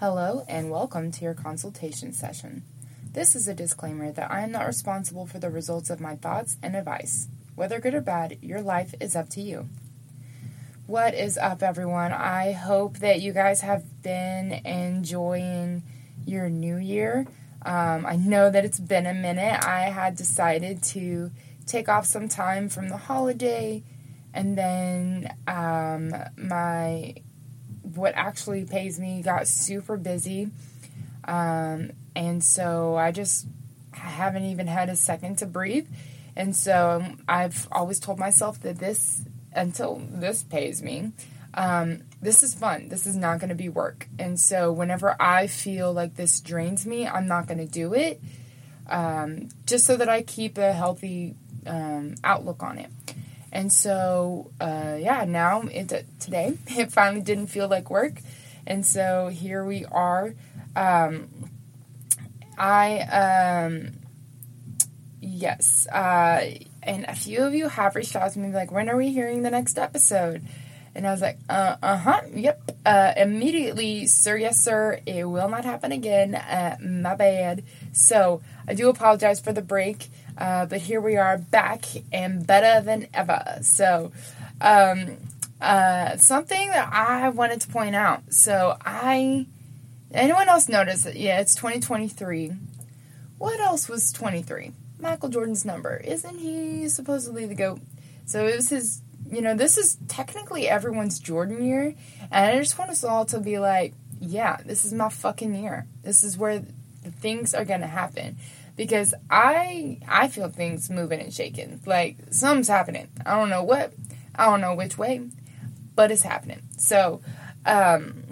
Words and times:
Hello, 0.00 0.44
and 0.48 0.72
welcome 0.72 1.12
to 1.12 1.24
your 1.24 1.34
consultation 1.34 2.12
session. 2.12 2.64
This 3.12 3.36
is 3.36 3.46
a 3.46 3.54
disclaimer 3.54 4.10
that 4.10 4.28
I 4.28 4.40
am 4.40 4.50
not 4.50 4.66
responsible 4.66 5.24
for 5.24 5.38
the 5.38 5.50
results 5.50 5.88
of 5.88 6.00
my 6.00 6.16
thoughts 6.16 6.56
and 6.64 6.74
advice. 6.74 7.28
Whether 7.54 7.78
good 7.78 7.94
or 7.94 8.00
bad, 8.00 8.38
your 8.42 8.60
life 8.60 8.92
is 9.00 9.14
up 9.14 9.28
to 9.30 9.40
you. 9.40 9.68
What 10.88 11.14
is 11.14 11.38
up, 11.38 11.62
everyone? 11.62 12.10
I 12.10 12.50
hope 12.50 12.98
that 12.98 13.22
you 13.22 13.32
guys 13.32 13.60
have 13.60 14.02
been 14.02 14.50
enjoying 14.66 15.84
your 16.26 16.50
new 16.50 16.76
year. 16.76 17.28
Um, 17.62 18.04
I 18.04 18.16
know 18.16 18.50
that 18.50 18.64
it's 18.64 18.80
been 18.80 19.06
a 19.06 19.14
minute. 19.14 19.64
I 19.64 19.90
had 19.90 20.16
decided 20.16 20.82
to 20.82 21.30
take 21.66 21.88
off 21.88 22.04
some 22.04 22.28
time 22.28 22.68
from 22.68 22.88
the 22.88 22.96
holiday, 22.96 23.84
and 24.34 24.58
then 24.58 25.36
um, 25.46 26.12
my 26.36 27.14
what 27.96 28.14
actually 28.14 28.64
pays 28.64 28.98
me 28.98 29.22
got 29.22 29.48
super 29.48 29.96
busy. 29.96 30.50
Um, 31.24 31.92
and 32.14 32.42
so 32.42 32.96
I 32.96 33.10
just 33.10 33.46
haven't 33.92 34.44
even 34.44 34.66
had 34.66 34.88
a 34.88 34.96
second 34.96 35.38
to 35.38 35.46
breathe. 35.46 35.88
And 36.36 36.54
so 36.54 37.04
I've 37.28 37.68
always 37.70 38.00
told 38.00 38.18
myself 38.18 38.60
that 38.62 38.78
this, 38.78 39.22
until 39.52 40.02
this 40.10 40.42
pays 40.42 40.82
me, 40.82 41.12
um, 41.54 42.02
this 42.20 42.42
is 42.42 42.54
fun. 42.54 42.88
This 42.88 43.06
is 43.06 43.16
not 43.16 43.38
going 43.38 43.50
to 43.50 43.54
be 43.54 43.68
work. 43.68 44.08
And 44.18 44.38
so 44.38 44.72
whenever 44.72 45.16
I 45.20 45.46
feel 45.46 45.92
like 45.92 46.16
this 46.16 46.40
drains 46.40 46.84
me, 46.86 47.06
I'm 47.06 47.28
not 47.28 47.46
going 47.46 47.58
to 47.58 47.66
do 47.66 47.94
it. 47.94 48.20
Um, 48.88 49.48
just 49.64 49.86
so 49.86 49.96
that 49.96 50.08
I 50.08 50.22
keep 50.22 50.58
a 50.58 50.72
healthy 50.72 51.36
um, 51.66 52.16
outlook 52.24 52.62
on 52.62 52.78
it. 52.78 52.90
And 53.54 53.72
so, 53.72 54.50
uh, 54.60 54.96
yeah, 54.98 55.24
now 55.26 55.62
it, 55.62 55.88
today 56.18 56.58
it 56.66 56.90
finally 56.90 57.22
didn't 57.22 57.46
feel 57.46 57.68
like 57.68 57.88
work, 57.88 58.20
and 58.66 58.84
so 58.84 59.28
here 59.28 59.64
we 59.64 59.84
are. 59.84 60.34
Um, 60.74 61.28
I 62.58 62.98
um, 63.00 63.92
yes, 65.20 65.86
uh, 65.86 66.50
and 66.82 67.04
a 67.04 67.14
few 67.14 67.44
of 67.44 67.54
you 67.54 67.68
have 67.68 67.94
reached 67.94 68.16
out 68.16 68.32
to 68.32 68.38
me 68.40 68.52
like, 68.52 68.72
when 68.72 68.88
are 68.90 68.96
we 68.96 69.12
hearing 69.12 69.42
the 69.42 69.50
next 69.50 69.78
episode? 69.78 70.42
And 70.96 71.06
I 71.06 71.10
was 71.10 71.20
like, 71.20 71.38
uh, 71.48 71.76
uh-huh, 71.82 72.22
yep. 72.34 72.70
Uh, 72.86 73.12
immediately, 73.16 74.06
sir, 74.06 74.36
yes, 74.36 74.62
sir, 74.62 75.00
it 75.06 75.24
will 75.24 75.48
not 75.48 75.64
happen 75.64 75.90
again. 75.90 76.36
Uh, 76.36 76.76
my 76.80 77.16
bad. 77.16 77.64
So, 77.92 78.42
I 78.68 78.74
do 78.74 78.88
apologize 78.88 79.40
for 79.40 79.52
the 79.52 79.62
break. 79.62 80.08
Uh, 80.36 80.66
but 80.66 80.80
here 80.80 81.00
we 81.00 81.16
are 81.16 81.38
back 81.38 81.84
and 82.12 82.46
better 82.46 82.84
than 82.84 83.08
ever. 83.14 83.58
So, 83.62 84.12
um, 84.60 85.16
uh, 85.60 86.16
something 86.16 86.68
that 86.70 86.92
I 86.92 87.28
wanted 87.28 87.60
to 87.62 87.68
point 87.68 87.94
out. 87.94 88.32
So, 88.32 88.76
I, 88.84 89.46
anyone 90.12 90.48
else 90.48 90.68
notice 90.68 91.04
that? 91.04 91.16
Yeah, 91.16 91.40
it's 91.40 91.54
2023. 91.54 92.52
What 93.38 93.60
else 93.60 93.88
was 93.88 94.12
23? 94.12 94.72
Michael 94.98 95.28
Jordan's 95.28 95.64
number. 95.64 95.96
Isn't 95.98 96.38
he 96.38 96.88
supposedly 96.88 97.46
the 97.46 97.54
GOAT? 97.54 97.80
So, 98.26 98.46
it 98.46 98.56
was 98.56 98.70
his, 98.70 99.02
you 99.30 99.40
know, 99.40 99.54
this 99.54 99.78
is 99.78 99.98
technically 100.08 100.68
everyone's 100.68 101.20
Jordan 101.20 101.64
year. 101.64 101.94
And 102.32 102.56
I 102.56 102.58
just 102.58 102.78
want 102.78 102.90
us 102.90 103.04
all 103.04 103.24
to 103.26 103.38
be 103.38 103.58
like, 103.58 103.94
yeah, 104.20 104.56
this 104.64 104.84
is 104.84 104.92
my 104.92 105.08
fucking 105.10 105.54
year. 105.54 105.86
This 106.02 106.24
is 106.24 106.36
where 106.36 106.64
things 107.20 107.54
are 107.54 107.64
going 107.64 107.82
to 107.82 107.86
happen 107.86 108.36
because 108.76 109.14
I 109.30 109.98
I 110.08 110.28
feel 110.28 110.48
things 110.48 110.90
moving 110.90 111.20
and 111.20 111.32
shaking. 111.32 111.80
Like 111.86 112.16
something's 112.30 112.68
happening. 112.68 113.08
I 113.24 113.36
don't 113.36 113.50
know 113.50 113.62
what. 113.62 113.92
I 114.34 114.46
don't 114.46 114.60
know 114.60 114.74
which 114.74 114.98
way, 114.98 115.28
but 115.94 116.10
it's 116.10 116.22
happening. 116.22 116.62
So, 116.76 117.20
um, 117.64 118.24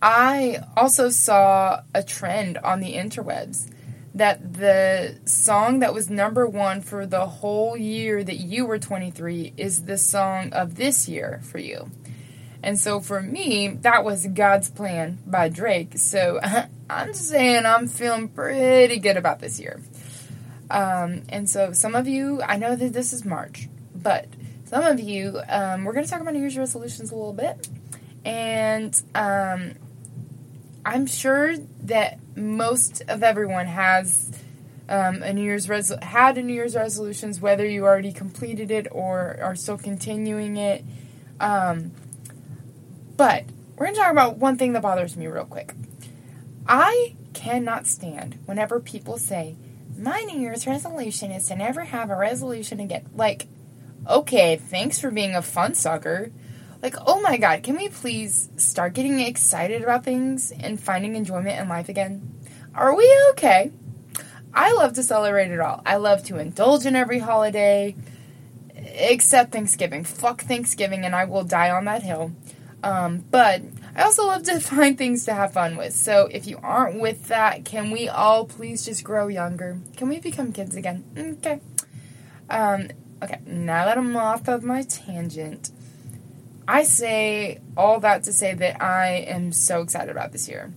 I 0.00 0.60
also 0.76 1.08
saw 1.08 1.82
a 1.94 2.02
trend 2.02 2.58
on 2.58 2.80
the 2.80 2.94
interwebs 2.94 3.70
that 4.14 4.54
the 4.54 5.16
song 5.24 5.78
that 5.80 5.94
was 5.94 6.10
number 6.10 6.46
one 6.46 6.80
for 6.80 7.06
the 7.06 7.26
whole 7.26 7.76
year 7.76 8.24
that 8.24 8.36
you 8.36 8.66
were 8.66 8.78
23 8.78 9.54
is 9.56 9.84
the 9.84 9.98
song 9.98 10.52
of 10.52 10.74
this 10.74 11.08
year 11.08 11.40
for 11.44 11.58
you. 11.58 11.90
And 12.62 12.78
so 12.78 13.00
for 13.00 13.20
me, 13.20 13.68
that 13.82 14.04
was 14.04 14.26
God's 14.26 14.70
Plan 14.70 15.18
by 15.26 15.48
Drake. 15.48 15.92
So 15.96 16.40
I'm 16.90 17.14
saying 17.14 17.66
I'm 17.66 17.86
feeling 17.86 18.28
pretty 18.28 18.98
good 18.98 19.16
about 19.16 19.40
this 19.40 19.60
year. 19.60 19.80
Um, 20.70 21.22
and 21.28 21.48
so 21.48 21.72
some 21.72 21.94
of 21.94 22.08
you, 22.08 22.42
I 22.42 22.56
know 22.56 22.76
that 22.76 22.92
this 22.92 23.12
is 23.12 23.24
March, 23.24 23.68
but 23.94 24.26
some 24.64 24.84
of 24.84 25.00
you, 25.00 25.40
um, 25.48 25.84
we're 25.84 25.92
going 25.92 26.04
to 26.04 26.10
talk 26.10 26.20
about 26.20 26.34
New 26.34 26.40
Year's 26.40 26.58
resolutions 26.58 27.10
a 27.10 27.14
little 27.14 27.32
bit. 27.32 27.68
And 28.24 29.00
um, 29.14 29.74
I'm 30.84 31.06
sure 31.06 31.56
that 31.84 32.18
most 32.36 33.02
of 33.08 33.22
everyone 33.22 33.66
has 33.66 34.30
um, 34.88 35.22
a 35.22 35.32
New 35.32 35.42
Year's 35.42 35.68
res- 35.68 35.92
had 36.02 36.38
a 36.38 36.42
New 36.42 36.52
Year's 36.52 36.74
resolutions, 36.74 37.40
whether 37.40 37.66
you 37.66 37.84
already 37.84 38.12
completed 38.12 38.70
it 38.70 38.88
or 38.90 39.38
are 39.40 39.54
still 39.54 39.78
continuing 39.78 40.56
it. 40.56 40.84
Um, 41.40 41.92
but 43.18 43.44
we're 43.76 43.86
going 43.86 43.96
to 43.96 44.00
talk 44.00 44.12
about 44.12 44.38
one 44.38 44.56
thing 44.56 44.72
that 44.72 44.82
bothers 44.82 45.16
me 45.16 45.26
real 45.26 45.44
quick. 45.44 45.74
I 46.66 47.16
cannot 47.34 47.86
stand 47.86 48.38
whenever 48.46 48.80
people 48.80 49.18
say, 49.18 49.56
my 49.98 50.20
New 50.20 50.40
Year's 50.40 50.66
resolution 50.66 51.32
is 51.32 51.48
to 51.48 51.56
never 51.56 51.84
have 51.84 52.10
a 52.10 52.16
resolution 52.16 52.78
again. 52.78 53.08
Like, 53.14 53.48
okay, 54.08 54.56
thanks 54.56 55.00
for 55.00 55.10
being 55.10 55.34
a 55.34 55.42
fun 55.42 55.74
sucker. 55.74 56.30
Like, 56.80 56.94
oh 57.06 57.20
my 57.20 57.36
god, 57.38 57.64
can 57.64 57.76
we 57.76 57.88
please 57.88 58.50
start 58.56 58.94
getting 58.94 59.18
excited 59.18 59.82
about 59.82 60.04
things 60.04 60.52
and 60.52 60.80
finding 60.80 61.16
enjoyment 61.16 61.58
in 61.58 61.68
life 61.68 61.88
again? 61.88 62.38
Are 62.72 62.94
we 62.94 63.12
okay? 63.30 63.72
I 64.54 64.72
love 64.74 64.92
to 64.92 65.02
celebrate 65.02 65.50
it 65.50 65.58
all. 65.58 65.82
I 65.84 65.96
love 65.96 66.22
to 66.24 66.38
indulge 66.38 66.86
in 66.86 66.94
every 66.94 67.18
holiday, 67.18 67.96
except 68.76 69.50
Thanksgiving. 69.50 70.04
Fuck 70.04 70.42
Thanksgiving, 70.42 71.04
and 71.04 71.16
I 71.16 71.24
will 71.24 71.44
die 71.44 71.70
on 71.70 71.84
that 71.86 72.04
hill. 72.04 72.32
Um, 72.82 73.24
but 73.30 73.62
I 73.96 74.02
also 74.02 74.26
love 74.26 74.44
to 74.44 74.60
find 74.60 74.96
things 74.96 75.24
to 75.24 75.34
have 75.34 75.52
fun 75.52 75.76
with. 75.76 75.94
So 75.94 76.28
if 76.30 76.46
you 76.46 76.58
aren't 76.62 77.00
with 77.00 77.28
that, 77.28 77.64
can 77.64 77.90
we 77.90 78.08
all 78.08 78.44
please 78.44 78.84
just 78.84 79.04
grow 79.04 79.28
younger? 79.28 79.78
Can 79.96 80.08
we 80.08 80.20
become 80.20 80.52
kids 80.52 80.76
again? 80.76 81.04
Okay. 81.16 81.60
Um, 82.50 82.88
okay, 83.22 83.40
now 83.46 83.84
that 83.84 83.98
I'm 83.98 84.16
off 84.16 84.48
of 84.48 84.62
my 84.62 84.82
tangent, 84.82 85.70
I 86.66 86.84
say 86.84 87.60
all 87.76 88.00
that 88.00 88.24
to 88.24 88.32
say 88.32 88.54
that 88.54 88.82
I 88.82 89.24
am 89.26 89.52
so 89.52 89.82
excited 89.82 90.10
about 90.10 90.32
this 90.32 90.48
year. 90.48 90.72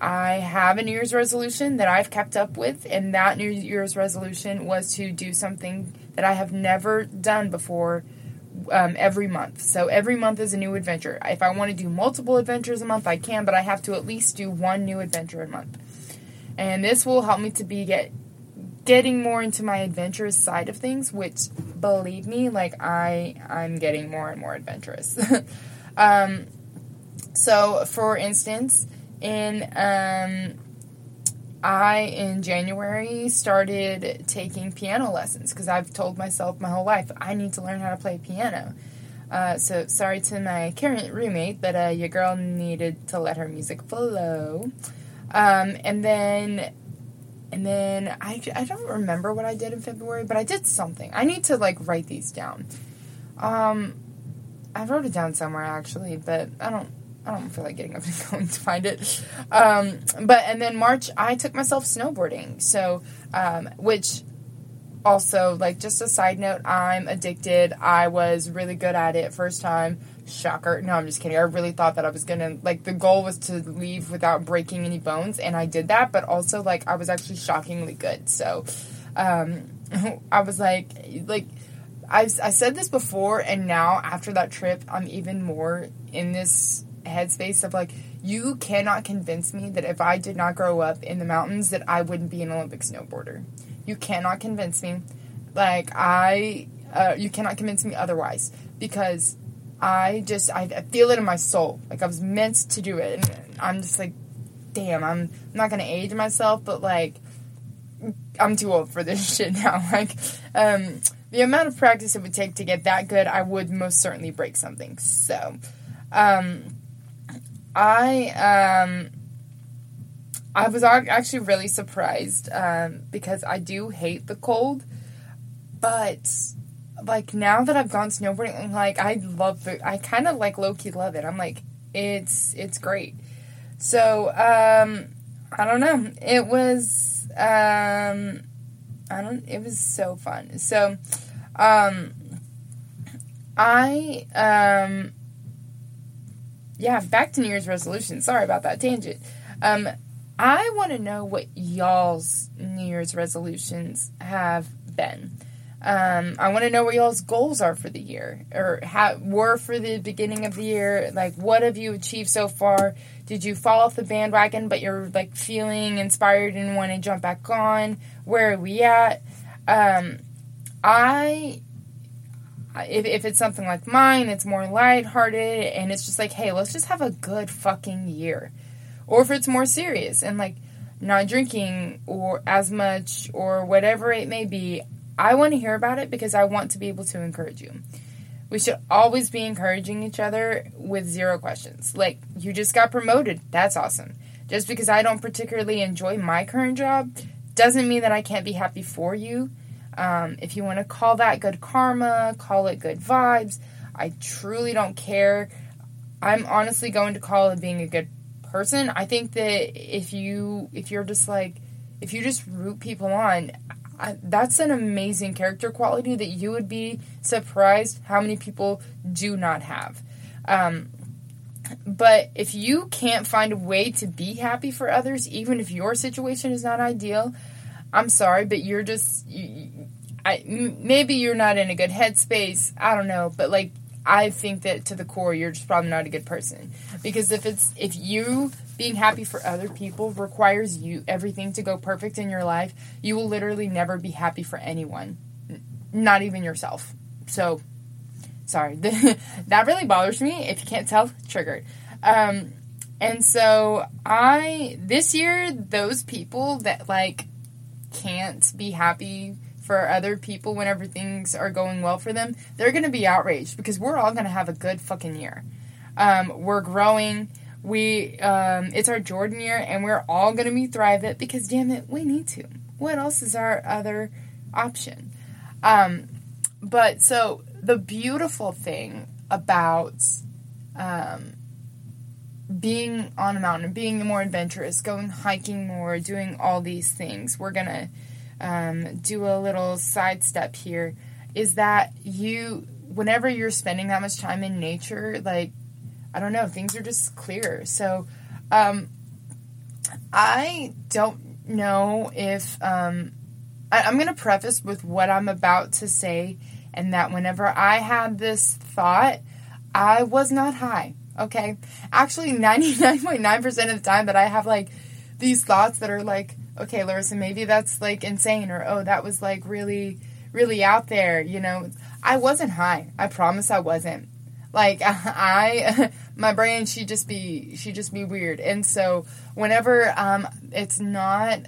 I 0.00 0.34
have 0.34 0.78
a 0.78 0.82
New 0.82 0.90
Year's 0.90 1.14
resolution 1.14 1.76
that 1.76 1.86
I've 1.86 2.10
kept 2.10 2.36
up 2.36 2.56
with, 2.56 2.86
and 2.90 3.14
that 3.14 3.38
New 3.38 3.48
Year's 3.48 3.96
resolution 3.96 4.66
was 4.66 4.94
to 4.96 5.12
do 5.12 5.32
something 5.32 5.94
that 6.14 6.24
I 6.24 6.32
have 6.32 6.52
never 6.52 7.04
done 7.04 7.50
before 7.50 8.02
um, 8.70 8.94
every 8.98 9.26
month. 9.26 9.60
So 9.60 9.86
every 9.86 10.16
month 10.16 10.40
is 10.40 10.54
a 10.54 10.56
new 10.56 10.74
adventure. 10.74 11.18
If 11.24 11.42
I 11.42 11.50
want 11.50 11.70
to 11.70 11.76
do 11.76 11.88
multiple 11.88 12.36
adventures 12.36 12.82
a 12.82 12.84
month, 12.84 13.06
I 13.06 13.16
can, 13.16 13.44
but 13.44 13.54
I 13.54 13.62
have 13.62 13.82
to 13.82 13.94
at 13.94 14.06
least 14.06 14.36
do 14.36 14.50
one 14.50 14.84
new 14.84 15.00
adventure 15.00 15.42
a 15.42 15.48
month. 15.48 15.78
And 16.56 16.84
this 16.84 17.06
will 17.06 17.22
help 17.22 17.40
me 17.40 17.50
to 17.50 17.64
be 17.64 17.84
get 17.84 18.12
getting 18.84 19.22
more 19.22 19.42
into 19.42 19.62
my 19.62 19.78
adventurous 19.78 20.36
side 20.36 20.68
of 20.68 20.76
things, 20.76 21.12
which 21.12 21.48
believe 21.80 22.26
me, 22.26 22.48
like 22.48 22.74
I 22.80 23.36
I'm 23.48 23.78
getting 23.78 24.10
more 24.10 24.30
and 24.30 24.40
more 24.40 24.54
adventurous. 24.54 25.18
um, 25.96 26.46
so 27.34 27.84
for 27.86 28.16
instance, 28.16 28.86
in 29.20 29.62
um, 29.76 30.58
I, 31.62 32.00
in 32.00 32.42
January, 32.42 33.28
started 33.28 34.24
taking 34.26 34.72
piano 34.72 35.12
lessons 35.12 35.52
because 35.52 35.68
I've 35.68 35.92
told 35.92 36.18
myself 36.18 36.60
my 36.60 36.68
whole 36.68 36.84
life 36.84 37.10
I 37.16 37.34
need 37.34 37.52
to 37.54 37.62
learn 37.62 37.80
how 37.80 37.90
to 37.90 37.96
play 37.96 38.18
piano. 38.22 38.74
Uh, 39.30 39.56
so, 39.56 39.86
sorry 39.86 40.20
to 40.20 40.40
my 40.40 40.74
current 40.76 41.12
roommate, 41.14 41.60
but 41.60 41.74
uh, 41.74 41.88
your 41.88 42.08
girl 42.08 42.36
needed 42.36 43.08
to 43.08 43.18
let 43.18 43.36
her 43.36 43.48
music 43.48 43.82
flow. 43.82 44.70
Um, 45.32 45.76
and 45.84 46.04
then, 46.04 46.74
and 47.50 47.64
then 47.64 48.16
I, 48.20 48.42
I 48.54 48.64
don't 48.64 48.86
remember 48.86 49.32
what 49.32 49.44
I 49.44 49.54
did 49.54 49.72
in 49.72 49.80
February, 49.80 50.24
but 50.24 50.36
I 50.36 50.44
did 50.44 50.66
something. 50.66 51.10
I 51.14 51.24
need 51.24 51.44
to 51.44 51.56
like 51.56 51.86
write 51.86 52.08
these 52.08 52.32
down. 52.32 52.66
Um, 53.38 53.94
I 54.74 54.84
wrote 54.84 55.06
it 55.06 55.12
down 55.12 55.34
somewhere 55.34 55.64
actually, 55.64 56.16
but 56.16 56.48
I 56.60 56.70
don't 56.70 56.90
I 57.24 57.32
don't 57.32 57.50
feel 57.50 57.64
like 57.64 57.76
getting 57.76 57.94
up 57.96 58.04
and 58.06 58.30
going 58.30 58.48
to 58.48 58.60
find 58.60 58.86
it. 58.86 59.24
Um, 59.50 59.98
but 60.22 60.42
and 60.46 60.60
then 60.60 60.76
March, 60.76 61.10
I 61.16 61.34
took 61.36 61.54
myself 61.54 61.84
snowboarding. 61.84 62.60
So, 62.60 63.02
um, 63.32 63.68
which 63.76 64.22
also 65.04 65.56
like 65.58 65.78
just 65.78 66.00
a 66.00 66.08
side 66.08 66.38
note, 66.38 66.62
I'm 66.64 67.08
addicted. 67.08 67.72
I 67.80 68.08
was 68.08 68.50
really 68.50 68.74
good 68.74 68.94
at 68.94 69.16
it 69.16 69.32
first 69.34 69.62
time. 69.62 70.00
Shocker. 70.26 70.80
No, 70.82 70.94
I'm 70.94 71.06
just 71.06 71.20
kidding. 71.20 71.36
I 71.36 71.42
really 71.42 71.72
thought 71.72 71.96
that 71.96 72.04
I 72.04 72.10
was 72.10 72.24
gonna 72.24 72.58
like 72.62 72.84
the 72.84 72.92
goal 72.92 73.24
was 73.24 73.38
to 73.38 73.54
leave 73.54 74.10
without 74.10 74.44
breaking 74.44 74.84
any 74.84 74.98
bones, 74.98 75.38
and 75.38 75.56
I 75.56 75.66
did 75.66 75.88
that. 75.88 76.12
But 76.12 76.24
also 76.24 76.62
like 76.62 76.86
I 76.86 76.96
was 76.96 77.08
actually 77.08 77.36
shockingly 77.36 77.94
good. 77.94 78.28
So, 78.28 78.64
um, 79.16 79.70
I 80.32 80.40
was 80.40 80.58
like 80.58 80.88
like. 81.26 81.46
I've, 82.08 82.38
I 82.42 82.50
said 82.50 82.74
this 82.74 82.88
before, 82.88 83.40
and 83.40 83.66
now 83.66 83.98
after 84.04 84.34
that 84.34 84.50
trip, 84.50 84.84
I'm 84.86 85.08
even 85.08 85.42
more 85.42 85.88
in 86.12 86.32
this 86.32 86.84
headspace 87.04 87.64
of 87.64 87.74
like 87.74 87.90
you 88.22 88.56
cannot 88.56 89.04
convince 89.04 89.52
me 89.52 89.70
that 89.70 89.84
if 89.84 90.00
I 90.00 90.18
did 90.18 90.36
not 90.36 90.54
grow 90.54 90.80
up 90.80 91.02
in 91.02 91.18
the 91.18 91.24
mountains 91.24 91.70
that 91.70 91.82
I 91.88 92.02
wouldn't 92.02 92.30
be 92.30 92.42
an 92.42 92.52
Olympic 92.52 92.80
snowboarder. 92.80 93.44
You 93.86 93.96
cannot 93.96 94.40
convince 94.40 94.82
me. 94.82 95.02
Like 95.54 95.90
I 95.94 96.68
uh, 96.92 97.14
you 97.16 97.30
cannot 97.30 97.56
convince 97.56 97.84
me 97.84 97.94
otherwise 97.94 98.52
because 98.78 99.36
I 99.80 100.22
just 100.26 100.50
I, 100.50 100.68
feel 100.90 101.10
it 101.10 101.18
in 101.18 101.24
my 101.24 101.36
soul. 101.36 101.80
Like 101.90 102.02
I 102.02 102.06
was 102.06 102.20
meant 102.20 102.56
to 102.70 102.82
do 102.82 102.98
it 102.98 103.28
and 103.28 103.60
I'm 103.60 103.82
just 103.82 103.98
like 103.98 104.12
damn, 104.72 105.04
I'm 105.04 105.30
not 105.52 105.68
going 105.68 105.80
to 105.80 105.86
age 105.86 106.14
myself, 106.14 106.64
but 106.64 106.80
like 106.80 107.16
I'm 108.40 108.56
too 108.56 108.72
old 108.72 108.90
for 108.90 109.02
this 109.02 109.36
shit 109.36 109.52
now. 109.54 109.82
Like 109.92 110.16
um 110.54 111.00
the 111.32 111.40
amount 111.40 111.66
of 111.66 111.76
practice 111.78 112.14
it 112.14 112.22
would 112.22 112.34
take 112.34 112.56
to 112.56 112.64
get 112.64 112.84
that 112.84 113.08
good, 113.08 113.26
I 113.26 113.40
would 113.40 113.70
most 113.70 114.00
certainly 114.00 114.30
break 114.30 114.54
something. 114.54 114.98
So, 114.98 115.56
um, 116.12 116.76
I 117.74 118.84
um, 118.84 119.10
I 120.54 120.68
was 120.68 120.82
actually 120.82 121.40
really 121.40 121.68
surprised 121.68 122.48
um, 122.52 123.02
because 123.10 123.42
I 123.44 123.58
do 123.58 123.88
hate 123.88 124.26
the 124.26 124.36
cold, 124.36 124.84
but 125.80 126.28
like 127.04 127.34
now 127.34 127.64
that 127.64 127.76
I've 127.76 127.90
gone 127.90 128.08
snowboarding, 128.08 128.72
like 128.72 128.98
I 128.98 129.20
love 129.22 129.66
it. 129.66 129.80
I 129.84 129.98
kind 129.98 130.28
of 130.28 130.36
like 130.36 130.58
low 130.58 130.74
key 130.74 130.90
love 130.90 131.14
it. 131.14 131.24
I'm 131.24 131.38
like 131.38 131.62
it's 131.94 132.54
it's 132.54 132.78
great. 132.78 133.14
So 133.78 134.28
um, 134.28 135.06
I 135.56 135.64
don't 135.64 135.80
know. 135.80 136.10
It 136.20 136.46
was 136.46 137.26
um, 137.36 138.42
I 139.10 139.20
don't. 139.20 139.46
It 139.48 139.62
was 139.62 139.78
so 139.78 140.16
fun. 140.16 140.58
So, 140.58 140.96
um, 141.56 142.12
I 143.56 144.26
um, 144.34 145.12
yeah. 146.78 147.00
Back 147.00 147.32
to 147.32 147.40
New 147.40 147.48
Year's 147.48 147.68
resolution. 147.68 148.20
Sorry 148.22 148.44
about 148.44 148.62
that 148.62 148.80
tangent. 148.80 149.22
Um, 149.60 149.88
I 150.38 150.70
want 150.74 150.90
to 150.90 150.98
know 150.98 151.24
what 151.24 151.46
y'all's 151.54 152.50
New 152.56 152.86
Year's 152.86 153.14
resolutions 153.14 154.10
have 154.20 154.66
been. 154.96 155.32
Um, 155.84 156.36
I 156.38 156.52
want 156.52 156.62
to 156.64 156.70
know 156.70 156.84
what 156.84 156.94
y'all's 156.94 157.22
goals 157.22 157.60
are 157.60 157.74
for 157.74 157.90
the 157.90 158.00
year, 158.00 158.46
or 158.54 158.80
were 159.20 159.56
for 159.56 159.80
the 159.80 159.98
beginning 159.98 160.46
of 160.46 160.54
the 160.54 160.62
year. 160.62 161.10
Like, 161.12 161.34
what 161.34 161.62
have 161.62 161.76
you 161.76 161.92
achieved 161.92 162.30
so 162.30 162.46
far? 162.46 162.94
Did 163.26 163.42
you 163.42 163.56
fall 163.56 163.80
off 163.80 163.96
the 163.96 164.04
bandwagon, 164.04 164.68
but 164.68 164.80
you're 164.80 165.10
like 165.12 165.34
feeling 165.34 165.98
inspired 165.98 166.54
and 166.54 166.76
want 166.76 166.92
to 166.92 166.98
jump 166.98 167.22
back 167.22 167.50
on? 167.50 167.98
Where 168.24 168.52
are 168.52 168.58
we 168.58 168.82
at? 168.82 169.22
Um, 169.66 170.18
I 170.84 171.62
if, 172.76 173.04
if 173.04 173.24
it's 173.24 173.38
something 173.38 173.66
like 173.66 173.86
mine, 173.86 174.28
it's 174.28 174.44
more 174.44 174.66
lighthearted 174.66 175.64
and 175.64 175.92
it's 175.92 176.06
just 176.06 176.18
like, 176.18 176.32
hey, 176.32 176.52
let's 176.52 176.72
just 176.72 176.86
have 176.86 177.00
a 177.00 177.10
good 177.10 177.50
fucking 177.50 178.08
year. 178.08 178.50
Or 179.06 179.22
if 179.22 179.30
it's 179.30 179.48
more 179.48 179.66
serious 179.66 180.22
and 180.22 180.38
like 180.38 180.56
not 181.00 181.26
drinking 181.26 182.00
or 182.06 182.42
as 182.46 182.70
much 182.70 183.30
or 183.34 183.64
whatever 183.64 184.12
it 184.12 184.28
may 184.28 184.44
be, 184.44 184.82
I 185.18 185.34
want 185.34 185.52
to 185.52 185.58
hear 185.58 185.74
about 185.74 185.98
it 185.98 186.10
because 186.10 186.34
I 186.34 186.44
want 186.44 186.70
to 186.72 186.78
be 186.78 186.88
able 186.88 187.04
to 187.06 187.20
encourage 187.20 187.60
you. 187.60 187.72
We 188.48 188.58
should 188.58 188.78
always 188.90 189.30
be 189.30 189.44
encouraging 189.44 190.02
each 190.02 190.20
other 190.20 190.70
with 190.74 191.06
zero 191.06 191.38
questions. 191.38 191.96
Like, 191.96 192.18
you 192.38 192.52
just 192.52 192.74
got 192.74 192.90
promoted. 192.90 193.40
That's 193.50 193.76
awesome. 193.76 194.14
Just 194.46 194.68
because 194.68 194.90
I 194.90 195.02
don't 195.02 195.22
particularly 195.22 195.80
enjoy 195.80 196.18
my 196.18 196.44
current 196.44 196.76
job 196.76 197.16
doesn't 197.54 197.88
mean 197.88 198.02
that 198.02 198.12
I 198.12 198.20
can't 198.20 198.44
be 198.44 198.52
happy 198.52 198.82
for 198.82 199.14
you. 199.14 199.50
Um, 199.96 200.36
if 200.40 200.56
you 200.56 200.64
want 200.64 200.78
to 200.78 200.84
call 200.84 201.16
that 201.16 201.40
good 201.40 201.60
karma, 201.60 202.34
call 202.38 202.66
it 202.66 202.78
good 202.78 202.98
vibes. 202.98 203.58
I 203.94 204.12
truly 204.20 204.72
don't 204.72 204.96
care. 204.96 205.48
I'm 206.22 206.46
honestly 206.46 206.90
going 206.90 207.14
to 207.14 207.20
call 207.20 207.50
it 207.50 207.60
being 207.60 207.80
a 207.80 207.86
good 207.86 208.08
person. 208.50 208.90
I 208.90 209.06
think 209.06 209.32
that 209.32 209.96
if 209.96 210.12
you 210.12 210.68
if 210.72 210.90
you're 210.90 211.04
just 211.04 211.28
like 211.28 211.56
if 212.00 212.12
you 212.12 212.22
just 212.22 212.44
root 212.46 212.80
people 212.80 213.12
on, 213.12 213.52
I, 213.98 214.16
that's 214.22 214.58
an 214.58 214.70
amazing 214.70 215.34
character 215.34 215.70
quality 215.70 216.14
that 216.16 216.26
you 216.26 216.50
would 216.50 216.68
be 216.68 217.00
surprised 217.20 218.00
how 218.04 218.20
many 218.20 218.36
people 218.36 218.82
do 219.12 219.36
not 219.36 219.62
have. 219.62 220.02
Um, 220.46 220.90
but 221.86 222.30
if 222.34 222.54
you 222.54 222.86
can't 222.86 223.26
find 223.26 223.52
a 223.52 223.56
way 223.56 223.92
to 223.92 224.06
be 224.06 224.34
happy 224.34 224.70
for 224.70 224.90
others, 224.90 225.28
even 225.28 225.60
if 225.60 225.70
your 225.70 225.94
situation 225.94 226.52
is 226.52 226.64
not 226.64 226.80
ideal, 226.80 227.34
I'm 227.92 228.08
sorry, 228.08 228.44
but 228.46 228.62
you're 228.62 228.82
just, 228.82 229.26
you, 229.26 229.86
I, 230.24 230.42
maybe 230.46 231.14
you're 231.14 231.34
not 231.34 231.58
in 231.58 231.70
a 231.70 231.74
good 231.74 231.90
headspace. 231.90 232.72
I 232.78 232.94
don't 232.94 233.08
know, 233.08 233.32
but 233.36 233.50
like 233.50 233.72
I 234.04 234.30
think 234.30 234.62
that 234.62 234.86
to 234.86 234.94
the 234.94 235.04
core, 235.04 235.34
you're 235.34 235.52
just 235.52 235.66
probably 235.66 235.90
not 235.90 236.06
a 236.06 236.08
good 236.08 236.26
person. 236.26 236.72
Because 237.02 237.30
if 237.32 237.46
it's 237.46 237.72
if 237.76 237.96
you 237.96 238.52
being 238.76 238.96
happy 238.96 239.24
for 239.24 239.44
other 239.44 239.68
people 239.68 240.10
requires 240.12 240.78
you 240.78 241.04
everything 241.06 241.52
to 241.54 241.62
go 241.62 241.76
perfect 241.76 242.18
in 242.18 242.30
your 242.30 242.44
life, 242.44 242.74
you 243.00 243.16
will 243.16 243.28
literally 243.28 243.68
never 243.68 243.98
be 243.98 244.10
happy 244.10 244.42
for 244.42 244.58
anyone, 244.58 245.18
not 245.92 246.22
even 246.22 246.42
yourself. 246.42 246.92
So, 247.26 247.60
sorry, 248.46 248.74
that 249.46 249.66
really 249.66 249.86
bothers 249.86 250.20
me. 250.20 250.48
If 250.48 250.60
you 250.60 250.66
can't 250.66 250.88
tell, 250.88 251.10
triggered. 251.28 251.64
Um, 252.02 252.54
and 253.00 253.24
so 253.24 253.86
I 254.04 254.78
this 254.80 255.14
year, 255.14 255.52
those 255.52 256.02
people 256.02 256.58
that 256.60 256.88
like 256.88 257.26
can't 257.92 258.52
be 258.56 258.70
happy 258.72 259.36
for 259.62 259.88
other 259.88 260.16
people 260.16 260.54
whenever 260.54 260.86
things 260.86 261.34
are 261.34 261.50
going 261.50 261.82
well 261.82 261.98
for 261.98 262.12
them, 262.12 262.34
they're 262.56 262.72
going 262.72 262.84
to 262.84 262.90
be 262.90 263.06
outraged 263.06 263.56
because 263.56 263.78
we're 263.78 263.96
all 263.96 264.12
going 264.12 264.24
to 264.24 264.30
have 264.30 264.48
a 264.48 264.52
good 264.52 264.80
fucking 264.80 265.16
year. 265.16 265.44
Um, 265.96 266.42
we're 266.42 266.60
growing. 266.60 267.28
We 267.62 268.18
um, 268.18 268.70
it's 268.74 268.88
our 268.88 268.98
Jordan 268.98 269.40
year, 269.40 269.64
and 269.64 269.84
we're 269.84 270.04
all 270.08 270.32
going 270.32 270.48
to 270.48 270.54
be 270.54 270.66
thriving 270.66 271.14
because 271.18 271.46
damn 271.46 271.70
it, 271.70 271.88
we 271.88 272.04
need 272.04 272.26
to. 272.28 272.44
What 272.78 272.98
else 272.98 273.22
is 273.22 273.36
our 273.36 273.62
other 273.64 274.10
option? 274.52 275.12
Um, 275.62 276.08
but 276.60 277.00
so 277.00 277.44
the 277.62 277.78
beautiful 277.78 278.50
thing 278.50 279.06
about 279.30 280.04
um, 280.76 281.34
being 282.60 283.12
on 283.18 283.36
a 283.36 283.40
mountain, 283.40 283.72
being 283.72 284.04
more 284.04 284.22
adventurous, 284.22 284.80
going 284.80 285.08
hiking 285.08 285.66
more, 285.66 285.98
doing 285.98 286.36
all 286.40 286.60
these 286.60 286.90
things, 286.90 287.38
we're 287.38 287.50
gonna 287.50 287.88
um, 288.40 288.96
do 288.96 289.26
a 289.26 289.38
little 289.38 289.76
sidestep 289.76 290.56
here. 290.56 290.94
Is 291.34 291.54
that 291.54 291.92
you 292.02 292.66
whenever 292.94 293.28
you're 293.28 293.50
spending 293.50 293.88
that 293.88 294.00
much 294.00 294.18
time 294.18 294.44
in 294.44 294.60
nature 294.60 295.20
like 295.24 295.52
i 296.14 296.20
don't 296.20 296.32
know 296.32 296.46
things 296.46 296.76
are 296.76 296.82
just 296.82 297.14
clearer. 297.16 297.64
so 297.64 298.06
um, 298.50 298.88
i 300.12 300.72
don't 300.88 301.48
know 301.48 302.10
if 302.14 302.62
um, 302.62 303.12
I, 303.70 303.82
i'm 303.82 303.98
to 303.98 304.14
preface 304.14 304.62
with 304.62 304.84
what 304.84 305.10
i'm 305.10 305.28
about 305.28 305.72
to 305.74 305.88
say 305.88 306.36
and 306.74 306.92
that 306.92 307.12
whenever 307.12 307.46
i 307.46 307.78
had 307.78 308.18
this 308.18 308.54
thought 308.54 309.20
i 309.74 310.02
was 310.02 310.30
not 310.30 310.54
high 310.54 310.94
okay 311.18 311.56
actually 311.92 312.32
99.9% 312.32 313.46
of 313.46 313.54
the 313.54 313.80
time 313.80 314.06
that 314.06 314.16
i 314.16 314.24
have 314.24 314.46
like 314.46 314.68
these 315.18 315.44
thoughts 315.44 315.78
that 315.78 315.90
are 315.90 316.02
like 316.02 316.36
okay, 316.58 316.84
Larissa, 316.84 317.14
maybe 317.14 317.44
that's 317.44 317.80
like 317.80 318.04
insane, 318.04 318.50
or 318.50 318.64
oh, 318.66 318.84
that 318.84 319.04
was 319.04 319.22
like 319.22 319.42
really, 319.46 319.98
really 320.32 320.62
out 320.62 320.88
there. 320.88 321.20
You 321.20 321.40
know, 321.40 321.70
I 322.02 322.16
wasn't 322.16 322.50
high. 322.50 322.92
I 322.98 323.06
promise 323.06 323.50
I 323.50 323.60
wasn't. 323.60 324.08
Like 324.52 324.80
I, 324.84 325.92
my 326.16 326.32
brain, 326.32 326.66
she 326.66 326.84
just 326.84 327.08
be, 327.08 327.56
she 327.56 327.72
just 327.72 327.92
be 327.92 328.04
weird. 328.04 328.40
And 328.40 328.64
so 328.64 329.06
whenever 329.34 329.92
um, 329.96 330.28
it's 330.52 330.80
not 330.80 331.40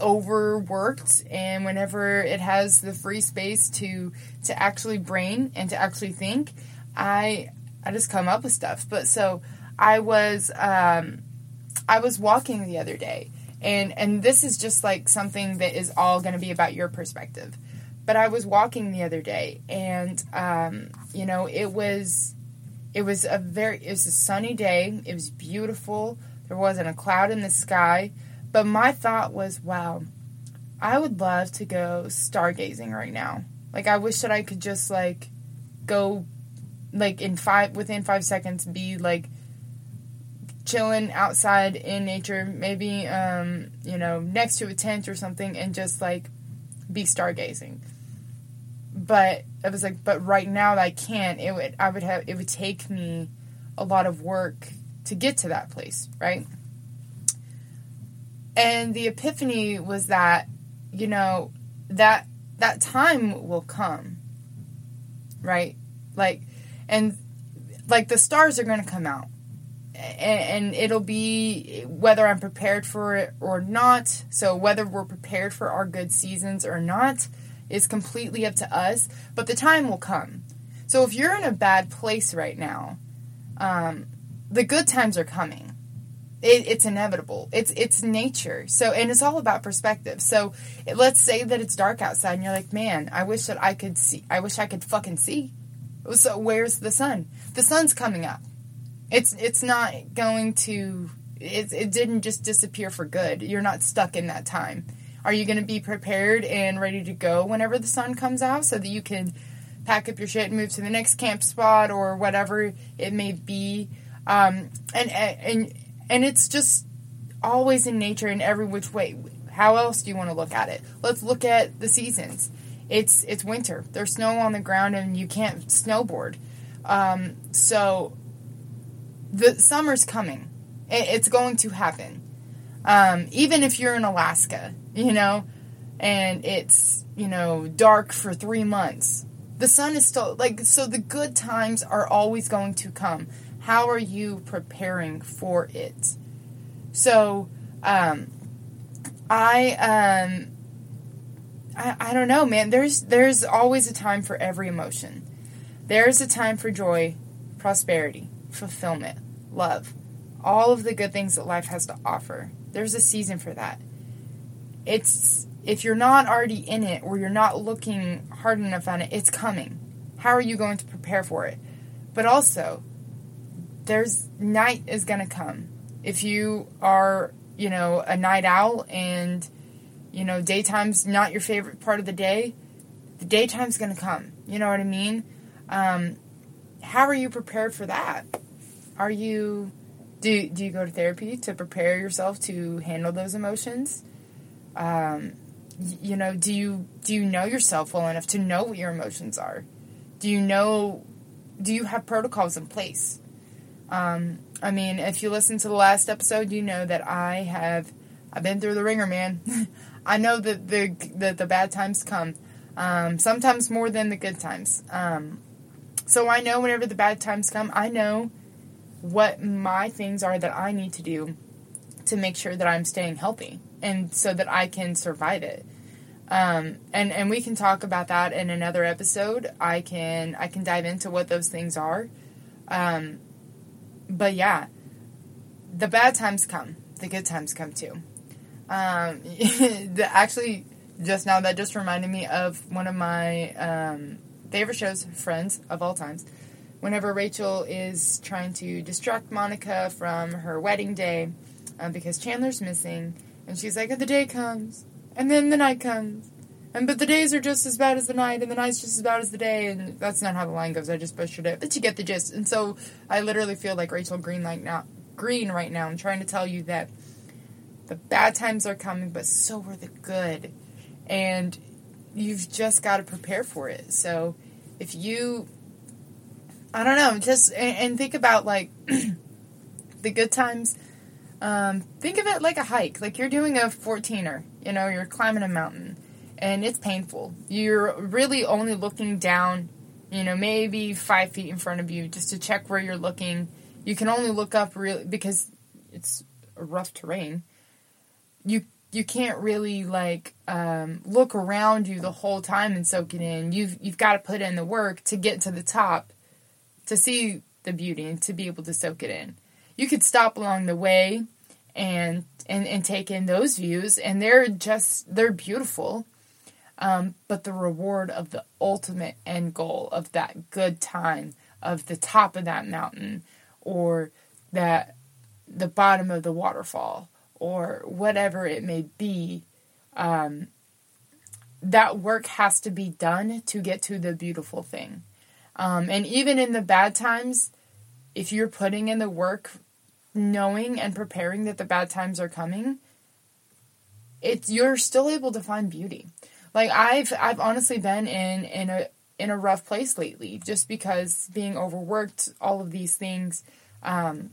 overworked, 0.00 1.22
and 1.30 1.64
whenever 1.64 2.22
it 2.22 2.40
has 2.40 2.80
the 2.80 2.92
free 2.92 3.20
space 3.20 3.70
to 3.70 4.12
to 4.44 4.62
actually 4.62 4.98
brain 4.98 5.52
and 5.54 5.70
to 5.70 5.76
actually 5.76 6.12
think, 6.12 6.52
I 6.96 7.50
I 7.88 7.92
just 7.92 8.10
come 8.10 8.28
up 8.28 8.44
with 8.44 8.52
stuff. 8.52 8.86
But 8.86 9.06
so 9.06 9.40
I 9.78 10.00
was 10.00 10.50
um, 10.54 11.22
I 11.88 12.00
was 12.00 12.18
walking 12.18 12.66
the 12.66 12.78
other 12.78 12.98
day 12.98 13.30
and 13.60 13.96
and 13.98 14.22
this 14.22 14.44
is 14.44 14.58
just 14.58 14.84
like 14.84 15.08
something 15.08 15.58
that 15.58 15.74
is 15.74 15.92
all 15.96 16.20
going 16.20 16.34
to 16.34 16.38
be 16.38 16.50
about 16.50 16.74
your 16.74 16.88
perspective. 16.88 17.56
But 18.04 18.16
i 18.16 18.28
was 18.28 18.46
walking 18.46 18.92
the 18.92 19.02
other 19.02 19.20
day 19.20 19.60
and 19.68 20.22
um, 20.32 20.90
you 21.12 21.26
know 21.26 21.46
it 21.46 21.66
was 21.66 22.34
it 22.94 23.02
was 23.02 23.24
a 23.24 23.38
very 23.38 23.78
it 23.84 23.90
was 23.90 24.06
a 24.06 24.12
sunny 24.12 24.54
day. 24.54 25.00
It 25.04 25.14
was 25.14 25.30
beautiful. 25.30 26.18
There 26.46 26.56
wasn't 26.56 26.88
a 26.88 26.94
cloud 26.94 27.30
in 27.30 27.40
the 27.40 27.50
sky. 27.50 28.12
But 28.50 28.66
my 28.66 28.92
thought 28.92 29.32
was 29.32 29.60
wow 29.60 30.02
i 30.80 30.96
would 30.96 31.18
love 31.20 31.50
to 31.50 31.64
go 31.64 32.04
stargazing 32.06 32.92
right 32.92 33.12
now. 33.12 33.44
Like 33.72 33.86
i 33.86 33.96
wish 33.96 34.20
that 34.20 34.30
i 34.30 34.42
could 34.42 34.60
just 34.60 34.90
like 34.90 35.28
go 35.84 36.24
like 36.92 37.20
in 37.20 37.36
five 37.36 37.76
within 37.76 38.02
five 38.02 38.24
seconds 38.24 38.64
be 38.64 38.98
like 38.98 39.28
chilling 40.64 41.10
outside 41.12 41.76
in 41.76 42.04
nature, 42.04 42.44
maybe 42.44 43.06
um, 43.06 43.70
you 43.84 43.96
know, 43.96 44.20
next 44.20 44.58
to 44.58 44.66
a 44.66 44.74
tent 44.74 45.08
or 45.08 45.14
something 45.14 45.56
and 45.56 45.74
just 45.74 46.00
like 46.00 46.30
be 46.92 47.04
stargazing. 47.04 47.78
But 48.94 49.44
it 49.64 49.72
was 49.72 49.82
like 49.82 50.04
but 50.04 50.24
right 50.24 50.48
now 50.48 50.76
I 50.76 50.90
can't. 50.90 51.40
It 51.40 51.52
would 51.52 51.74
I 51.78 51.88
would 51.90 52.02
have 52.02 52.24
it 52.26 52.36
would 52.36 52.48
take 52.48 52.90
me 52.90 53.30
a 53.76 53.84
lot 53.84 54.06
of 54.06 54.22
work 54.22 54.68
to 55.06 55.14
get 55.14 55.38
to 55.38 55.48
that 55.48 55.70
place, 55.70 56.08
right? 56.20 56.46
And 58.56 58.92
the 58.92 59.06
epiphany 59.06 59.78
was 59.78 60.08
that, 60.08 60.48
you 60.92 61.06
know, 61.06 61.52
that 61.88 62.26
that 62.58 62.80
time 62.80 63.48
will 63.48 63.62
come. 63.62 64.16
Right? 65.40 65.76
Like 66.16 66.42
and 66.88 67.16
like 67.88 68.08
the 68.08 68.18
stars 68.18 68.58
are 68.58 68.64
going 68.64 68.82
to 68.82 68.90
come 68.90 69.06
out. 69.06 69.26
And, 69.94 70.76
it'll 70.76 71.00
be 71.00 71.82
whether 71.88 72.24
I'm 72.24 72.38
prepared 72.38 72.86
for 72.86 73.16
it 73.16 73.34
or 73.40 73.60
not. 73.60 74.22
So 74.30 74.54
whether 74.54 74.86
we're 74.86 75.04
prepared 75.04 75.52
for 75.52 75.70
our 75.70 75.86
good 75.86 76.12
seasons 76.12 76.64
or 76.64 76.80
not 76.80 77.26
is 77.68 77.88
completely 77.88 78.46
up 78.46 78.54
to 78.56 78.76
us, 78.76 79.08
but 79.34 79.48
the 79.48 79.56
time 79.56 79.88
will 79.88 79.98
come. 79.98 80.44
So 80.86 81.02
if 81.02 81.14
you're 81.14 81.36
in 81.36 81.42
a 81.42 81.52
bad 81.52 81.90
place 81.90 82.32
right 82.32 82.56
now, 82.56 82.98
um, 83.56 84.06
the 84.50 84.64
good 84.64 84.86
times 84.86 85.18
are 85.18 85.24
coming. 85.24 85.72
It, 86.40 86.68
it's 86.68 86.84
inevitable. 86.84 87.48
It's 87.52 87.72
it's 87.72 88.02
nature. 88.02 88.66
So 88.68 88.92
and 88.92 89.10
it's 89.10 89.22
all 89.22 89.38
about 89.38 89.64
perspective. 89.64 90.22
So 90.22 90.52
let's 90.94 91.20
say 91.20 91.42
that 91.42 91.60
it's 91.60 91.74
dark 91.74 92.00
outside 92.00 92.34
and 92.34 92.44
you're 92.44 92.52
like, 92.52 92.72
man, 92.72 93.10
I 93.12 93.24
wish 93.24 93.46
that 93.46 93.62
I 93.62 93.74
could 93.74 93.98
see. 93.98 94.24
I 94.30 94.40
wish 94.40 94.58
I 94.58 94.66
could 94.66 94.84
fucking 94.84 95.16
see. 95.16 95.52
So 96.12 96.38
where's 96.38 96.78
the 96.78 96.90
sun? 96.90 97.26
The 97.54 97.62
sun's 97.62 97.94
coming 97.94 98.24
up. 98.24 98.40
It's 99.10 99.32
it's 99.34 99.62
not 99.62 100.14
going 100.14 100.54
to. 100.54 101.10
It 101.40 101.72
it 101.72 101.92
didn't 101.92 102.22
just 102.22 102.42
disappear 102.42 102.90
for 102.90 103.04
good. 103.04 103.42
You're 103.42 103.62
not 103.62 103.82
stuck 103.82 104.16
in 104.16 104.26
that 104.26 104.46
time. 104.46 104.86
Are 105.24 105.32
you 105.32 105.44
going 105.44 105.58
to 105.58 105.64
be 105.64 105.80
prepared 105.80 106.44
and 106.44 106.80
ready 106.80 107.04
to 107.04 107.12
go 107.12 107.44
whenever 107.44 107.78
the 107.78 107.86
sun 107.86 108.14
comes 108.14 108.40
out 108.42 108.64
so 108.64 108.78
that 108.78 108.88
you 108.88 109.02
can 109.02 109.34
pack 109.84 110.08
up 110.08 110.18
your 110.18 110.28
shit 110.28 110.46
and 110.46 110.56
move 110.56 110.70
to 110.70 110.80
the 110.80 110.90
next 110.90 111.16
camp 111.16 111.42
spot 111.42 111.90
or 111.90 112.16
whatever 112.16 112.72
it 112.96 113.12
may 113.12 113.32
be? 113.32 113.88
Um, 114.26 114.70
and 114.94 115.10
and 115.10 115.72
and 116.08 116.24
it's 116.24 116.48
just 116.48 116.86
always 117.42 117.86
in 117.86 117.98
nature 117.98 118.28
in 118.28 118.40
every 118.40 118.66
which 118.66 118.92
way. 118.92 119.16
How 119.50 119.76
else 119.76 120.02
do 120.02 120.10
you 120.10 120.16
want 120.16 120.30
to 120.30 120.36
look 120.36 120.52
at 120.52 120.68
it? 120.68 120.82
Let's 121.02 121.22
look 121.22 121.44
at 121.44 121.80
the 121.80 121.88
seasons. 121.88 122.50
It's 122.88 123.24
it's 123.24 123.44
winter. 123.44 123.84
There's 123.92 124.14
snow 124.14 124.38
on 124.38 124.52
the 124.52 124.60
ground 124.60 124.96
and 124.96 125.16
you 125.16 125.26
can't 125.26 125.66
snowboard. 125.66 126.36
Um, 126.84 127.36
so 127.52 128.16
the 129.32 129.56
summer's 129.56 130.04
coming. 130.04 130.48
it's 130.90 131.28
going 131.28 131.56
to 131.56 131.68
happen. 131.70 132.22
Um, 132.84 133.26
even 133.30 133.62
if 133.62 133.78
you're 133.78 133.94
in 133.94 134.04
Alaska, 134.04 134.74
you 134.94 135.12
know, 135.12 135.44
and 136.00 136.44
it's 136.44 137.04
you 137.16 137.28
know 137.28 137.68
dark 137.68 138.12
for 138.12 138.32
three 138.32 138.64
months, 138.64 139.26
the 139.58 139.68
sun 139.68 139.96
is 139.96 140.06
still 140.06 140.34
like 140.38 140.60
so. 140.60 140.86
The 140.86 140.98
good 140.98 141.36
times 141.36 141.82
are 141.82 142.06
always 142.06 142.48
going 142.48 142.74
to 142.74 142.90
come 142.90 143.28
how 143.68 143.90
are 143.90 143.98
you 143.98 144.40
preparing 144.46 145.20
for 145.20 145.68
it? 145.74 146.16
So, 146.92 147.50
um, 147.82 148.28
I, 149.28 149.72
um, 150.26 150.46
I, 151.78 151.96
I 152.00 152.12
don't 152.12 152.28
know, 152.28 152.44
man. 152.44 152.70
There's 152.70 153.02
there's 153.02 153.44
always 153.44 153.88
a 153.88 153.94
time 153.94 154.22
for 154.22 154.36
every 154.36 154.68
emotion. 154.68 155.24
There's 155.86 156.20
a 156.20 156.26
time 156.28 156.56
for 156.56 156.70
joy, 156.70 157.14
prosperity, 157.58 158.28
fulfillment, 158.50 159.18
love, 159.52 159.94
all 160.42 160.72
of 160.72 160.82
the 160.82 160.94
good 160.94 161.12
things 161.12 161.36
that 161.36 161.46
life 161.46 161.66
has 161.66 161.86
to 161.86 161.96
offer. 162.04 162.50
There's 162.72 162.94
a 162.94 163.00
season 163.00 163.38
for 163.38 163.54
that. 163.54 163.80
It's 164.84 165.46
if 165.64 165.84
you're 165.84 165.94
not 165.94 166.26
already 166.26 166.58
in 166.58 166.82
it 166.82 167.02
or 167.04 167.16
you're 167.16 167.28
not 167.30 167.62
looking 167.62 168.26
hard 168.28 168.58
enough 168.58 168.88
on 168.88 169.00
it, 169.00 169.12
it's 169.12 169.30
coming. 169.30 169.78
How 170.18 170.30
are 170.30 170.40
you 170.40 170.56
going 170.56 170.78
to 170.78 170.84
prepare 170.84 171.22
for 171.22 171.46
it? 171.46 171.58
But 172.12 172.26
also, 172.26 172.82
there's 173.84 174.28
night 174.38 174.82
is 174.88 175.04
going 175.04 175.20
to 175.20 175.26
come. 175.26 175.68
If 176.02 176.24
you 176.24 176.66
are, 176.82 177.32
you 177.56 177.70
know, 177.70 178.02
a 178.04 178.16
night 178.16 178.44
owl 178.44 178.84
and, 178.88 179.48
you 180.12 180.24
know, 180.24 180.40
daytime's 180.42 181.06
not 181.06 181.32
your 181.32 181.40
favorite 181.40 181.80
part 181.80 182.00
of 182.00 182.06
the 182.06 182.12
day, 182.12 182.54
the 183.18 183.24
daytime's 183.24 183.78
going 183.78 183.94
to 183.94 184.00
come. 184.00 184.32
You 184.46 184.58
know 184.58 184.68
what 184.68 184.80
I 184.80 184.84
mean? 184.84 185.24
Um, 185.68 186.16
how 186.82 187.06
are 187.06 187.14
you 187.14 187.30
prepared 187.30 187.74
for 187.74 187.86
that? 187.86 188.24
Are 188.98 189.10
you 189.10 189.72
do 190.20 190.48
do 190.48 190.64
you 190.64 190.70
go 190.70 190.84
to 190.84 190.90
therapy 190.90 191.36
to 191.36 191.54
prepare 191.54 191.98
yourself 191.98 192.40
to 192.40 192.78
handle 192.78 193.12
those 193.12 193.34
emotions? 193.34 194.02
Um, 194.74 195.34
you 196.02 196.16
know, 196.16 196.34
do 196.34 196.52
you 196.52 196.88
do 197.04 197.14
you 197.14 197.24
know 197.24 197.44
yourself 197.44 197.94
well 197.94 198.08
enough 198.08 198.26
to 198.28 198.38
know 198.38 198.64
what 198.64 198.78
your 198.78 198.90
emotions 198.90 199.38
are? 199.38 199.64
Do 200.18 200.28
you 200.28 200.40
know 200.40 201.04
do 201.60 201.72
you 201.72 201.84
have 201.84 202.06
protocols 202.06 202.56
in 202.56 202.66
place? 202.66 203.20
Um, 203.90 204.40
I 204.62 204.70
mean, 204.70 204.98
if 204.98 205.22
you 205.22 205.30
listen 205.30 205.58
to 205.58 205.68
the 205.68 205.74
last 205.74 206.08
episode, 206.08 206.50
you 206.50 206.62
know 206.62 206.84
that 206.84 207.06
I 207.06 207.42
have 207.42 207.92
I've 208.32 208.42
been 208.42 208.60
through 208.60 208.74
the 208.74 208.84
ringer, 208.84 209.06
man. 209.06 209.40
I 210.08 210.16
know 210.16 210.40
that 210.40 210.68
the 210.68 210.96
that 211.16 211.36
the 211.36 211.46
bad 211.46 211.70
times 211.70 212.02
come, 212.02 212.34
um, 212.78 213.18
sometimes 213.18 213.70
more 213.70 213.90
than 213.90 214.08
the 214.08 214.16
good 214.16 214.40
times. 214.40 214.82
Um, 214.90 215.40
so 216.06 216.28
I 216.28 216.40
know 216.40 216.60
whenever 216.60 216.86
the 216.86 216.94
bad 216.94 217.20
times 217.20 217.50
come, 217.50 217.70
I 217.74 217.90
know 217.90 218.30
what 219.02 219.42
my 219.42 219.90
things 219.90 220.22
are 220.22 220.38
that 220.38 220.56
I 220.56 220.72
need 220.72 220.94
to 220.94 221.02
do 221.02 221.36
to 222.06 222.16
make 222.16 222.36
sure 222.36 222.56
that 222.56 222.66
I'm 222.66 222.86
staying 222.86 223.16
healthy 223.16 223.60
and 223.82 224.12
so 224.14 224.32
that 224.32 224.50
I 224.50 224.66
can 224.66 224.94
survive 224.94 225.42
it. 225.42 225.66
Um, 226.30 226.78
and 226.94 227.12
and 227.12 227.28
we 227.28 227.42
can 227.42 227.54
talk 227.54 227.84
about 227.84 228.08
that 228.08 228.32
in 228.32 228.48
another 228.48 228.84
episode. 228.84 229.50
I 229.60 229.82
can 229.82 230.34
I 230.38 230.48
can 230.48 230.64
dive 230.64 230.86
into 230.86 231.10
what 231.10 231.28
those 231.28 231.48
things 231.48 231.76
are. 231.76 232.08
Um, 232.68 233.20
but 234.08 234.32
yeah, 234.32 234.68
the 235.70 235.86
bad 235.86 236.14
times 236.14 236.46
come. 236.46 236.76
The 237.00 237.08
good 237.08 237.26
times 237.26 237.52
come 237.52 237.72
too. 237.72 238.02
Um, 238.68 239.22
actually, 240.02 240.66
just 241.02 241.26
now 241.26 241.40
that 241.40 241.56
just 241.56 241.74
reminded 241.74 242.10
me 242.10 242.26
of 242.26 242.70
one 242.72 242.86
of 242.86 242.94
my 242.94 243.52
um, 243.54 244.18
favorite 244.50 244.76
shows, 244.76 245.04
Friends 245.04 245.60
of 245.70 245.82
all 245.82 245.94
times. 245.94 246.24
Whenever 246.80 247.12
Rachel 247.12 247.64
is 247.64 248.20
trying 248.20 248.52
to 248.54 248.82
distract 248.82 249.32
Monica 249.32 249.90
from 249.90 250.30
her 250.30 250.60
wedding 250.60 250.94
day 250.94 251.30
uh, 251.80 251.88
because 251.88 252.18
Chandler's 252.18 252.60
missing, 252.60 253.14
and 253.48 253.58
she's 253.58 253.76
like, 253.76 253.96
"The 253.98 254.06
day 254.06 254.26
comes, 254.26 254.84
and 255.16 255.28
then 255.28 255.50
the 255.50 255.56
night 255.56 255.80
comes, 255.80 256.30
and 256.74 256.86
but 256.86 256.98
the 256.98 257.06
days 257.06 257.34
are 257.34 257.40
just 257.40 257.66
as 257.66 257.76
bad 257.76 257.96
as 257.96 258.06
the 258.06 258.14
night, 258.14 258.42
and 258.42 258.50
the 258.50 258.54
night's 258.54 258.80
just 258.80 258.96
as 258.96 259.02
bad 259.02 259.20
as 259.20 259.32
the 259.32 259.38
day, 259.38 259.66
and 259.66 259.98
that's 259.98 260.22
not 260.22 260.36
how 260.36 260.44
the 260.46 260.52
line 260.52 260.72
goes. 260.72 260.88
I 260.88 260.96
just 260.96 261.16
butchered 261.16 261.46
it, 261.46 261.58
but 261.58 261.74
you 261.74 261.82
get 261.82 261.96
the 261.96 262.04
gist. 262.04 262.32
And 262.32 262.46
so 262.46 262.76
I 263.10 263.22
literally 263.22 263.56
feel 263.56 263.74
like 263.74 263.90
Rachel 263.90 264.18
Green 264.18 264.44
like 264.44 264.62
now 264.62 264.84
Green 265.16 265.50
right 265.50 265.72
now. 265.72 265.88
I'm 265.88 265.96
trying 265.96 266.20
to 266.20 266.26
tell 266.26 266.46
you 266.46 266.62
that 266.64 266.90
the 267.88 267.96
bad 267.96 268.34
times 268.34 268.66
are 268.66 268.74
coming, 268.74 269.10
but 269.10 269.26
so 269.26 269.64
are 269.68 269.76
the 269.76 269.88
good, 269.88 270.52
and 271.06 271.58
you've 272.14 272.50
just 272.50 272.82
got 272.82 272.98
to 272.98 273.02
prepare 273.02 273.44
for 273.44 273.68
it. 273.68 273.92
So 273.92 274.36
if 274.78 274.94
you, 274.94 275.48
I 276.72 276.84
don't 276.84 276.96
know, 276.96 277.18
just 277.18 277.52
and, 277.52 277.76
and 277.76 277.98
think 277.98 278.14
about 278.14 278.44
like 278.44 278.70
the 280.02 280.10
good 280.10 280.30
times. 280.30 280.76
Um, 281.40 281.82
think 282.00 282.18
of 282.18 282.26
it 282.26 282.42
like 282.42 282.56
a 282.56 282.64
hike, 282.64 283.00
like 283.00 283.16
you're 283.16 283.28
doing 283.28 283.56
a 283.56 283.66
14er. 283.66 284.42
You 284.64 284.72
know, 284.72 284.88
you're 284.88 285.06
climbing 285.06 285.44
a 285.44 285.48
mountain 285.48 285.96
and 286.38 286.64
it's 286.64 286.78
painful. 286.78 287.34
You're 287.48 287.94
really 288.00 288.44
only 288.44 288.74
looking 288.74 289.18
down, 289.18 289.68
you 290.10 290.24
know, 290.24 290.36
maybe 290.36 290.94
five 290.94 291.32
feet 291.32 291.48
in 291.48 291.56
front 291.58 291.80
of 291.80 291.90
you 291.90 292.08
just 292.08 292.30
to 292.30 292.38
check 292.38 292.68
where 292.68 292.80
you're 292.80 292.96
looking. 292.96 293.48
You 293.84 293.96
can 293.96 294.08
only 294.08 294.30
look 294.30 294.54
up 294.54 294.76
really 294.76 295.04
because 295.04 295.50
it's 295.92 296.24
rough 296.56 296.92
terrain. 296.92 297.42
You 298.44 298.64
you 298.90 299.04
can't 299.04 299.38
really 299.38 299.84
like 299.84 300.34
um, 300.46 301.02
look 301.04 301.34
around 301.34 301.86
you 301.88 302.00
the 302.00 302.12
whole 302.12 302.40
time 302.40 302.72
and 302.72 302.86
soak 302.86 303.14
it 303.14 303.20
in. 303.20 303.52
You've 303.52 303.76
you've 303.80 303.98
got 303.98 304.12
to 304.14 304.18
put 304.18 304.40
in 304.40 304.56
the 304.56 304.64
work 304.64 305.02
to 305.04 305.16
get 305.16 305.40
to 305.42 305.50
the 305.50 305.62
top 305.62 306.12
to 306.86 306.96
see 306.96 307.42
the 307.64 307.72
beauty 307.72 308.04
and 308.04 308.20
to 308.22 308.32
be 308.32 308.46
able 308.46 308.62
to 308.64 308.72
soak 308.72 309.02
it 309.02 309.10
in. 309.10 309.36
You 309.76 309.88
could 309.88 310.02
stop 310.02 310.36
along 310.36 310.66
the 310.66 310.76
way 310.76 311.24
and 311.74 312.24
and 312.46 312.66
and 312.66 312.84
take 312.84 313.10
in 313.10 313.26
those 313.26 313.56
views 313.56 313.98
and 313.98 314.20
they're 314.20 314.48
just 314.48 315.14
they're 315.14 315.32
beautiful 315.32 316.06
um, 316.78 317.14
but 317.26 317.44
the 317.44 317.52
reward 317.52 318.10
of 318.10 318.30
the 318.30 318.44
ultimate 318.60 319.16
end 319.26 319.54
goal 319.54 319.88
of 319.92 320.10
that 320.12 320.50
good 320.50 320.80
time 320.80 321.34
of 321.62 321.86
the 321.86 321.96
top 321.96 322.36
of 322.36 322.44
that 322.44 322.66
mountain 322.66 323.22
or 323.60 324.10
that 324.52 324.94
the 325.46 325.68
bottom 325.68 326.10
of 326.10 326.22
the 326.22 326.32
waterfall 326.32 327.08
or 327.40 327.82
whatever 327.84 328.46
it 328.46 328.62
may 328.62 328.86
be 328.98 329.44
um, 329.96 330.48
that 331.62 331.98
work 331.98 332.26
has 332.26 332.60
to 332.60 332.70
be 332.70 332.90
done 332.90 333.42
to 333.46 333.60
get 333.60 333.82
to 333.82 333.98
the 333.98 334.12
beautiful 334.14 334.62
thing. 334.62 335.02
Um, 335.56 335.90
and 335.90 336.06
even 336.06 336.38
in 336.38 336.52
the 336.52 336.62
bad 336.62 336.94
times 336.94 337.50
if 338.14 338.32
you're 338.32 338.48
putting 338.48 338.88
in 338.88 338.98
the 338.98 339.10
work 339.10 339.52
knowing 340.14 340.80
and 340.80 340.94
preparing 340.94 341.44
that 341.44 341.58
the 341.58 341.64
bad 341.64 341.90
times 341.90 342.18
are 342.20 342.28
coming 342.28 342.78
it's 344.20 344.50
you're 344.50 344.76
still 344.76 345.08
able 345.08 345.32
to 345.32 345.40
find 345.40 345.70
beauty. 345.70 346.06
Like 346.54 346.70
I've 346.70 347.12
I've 347.18 347.40
honestly 347.40 347.78
been 347.78 348.08
in 348.08 348.44
in 348.44 348.70
a 348.70 348.88
in 349.18 349.30
a 349.30 349.38
rough 349.38 349.64
place 349.64 349.98
lately 349.98 350.40
just 350.44 350.68
because 350.68 351.28
being 351.32 351.56
overworked 351.56 352.30
all 352.40 352.60
of 352.60 352.70
these 352.70 352.96
things 352.96 353.44
Um, 353.82 354.30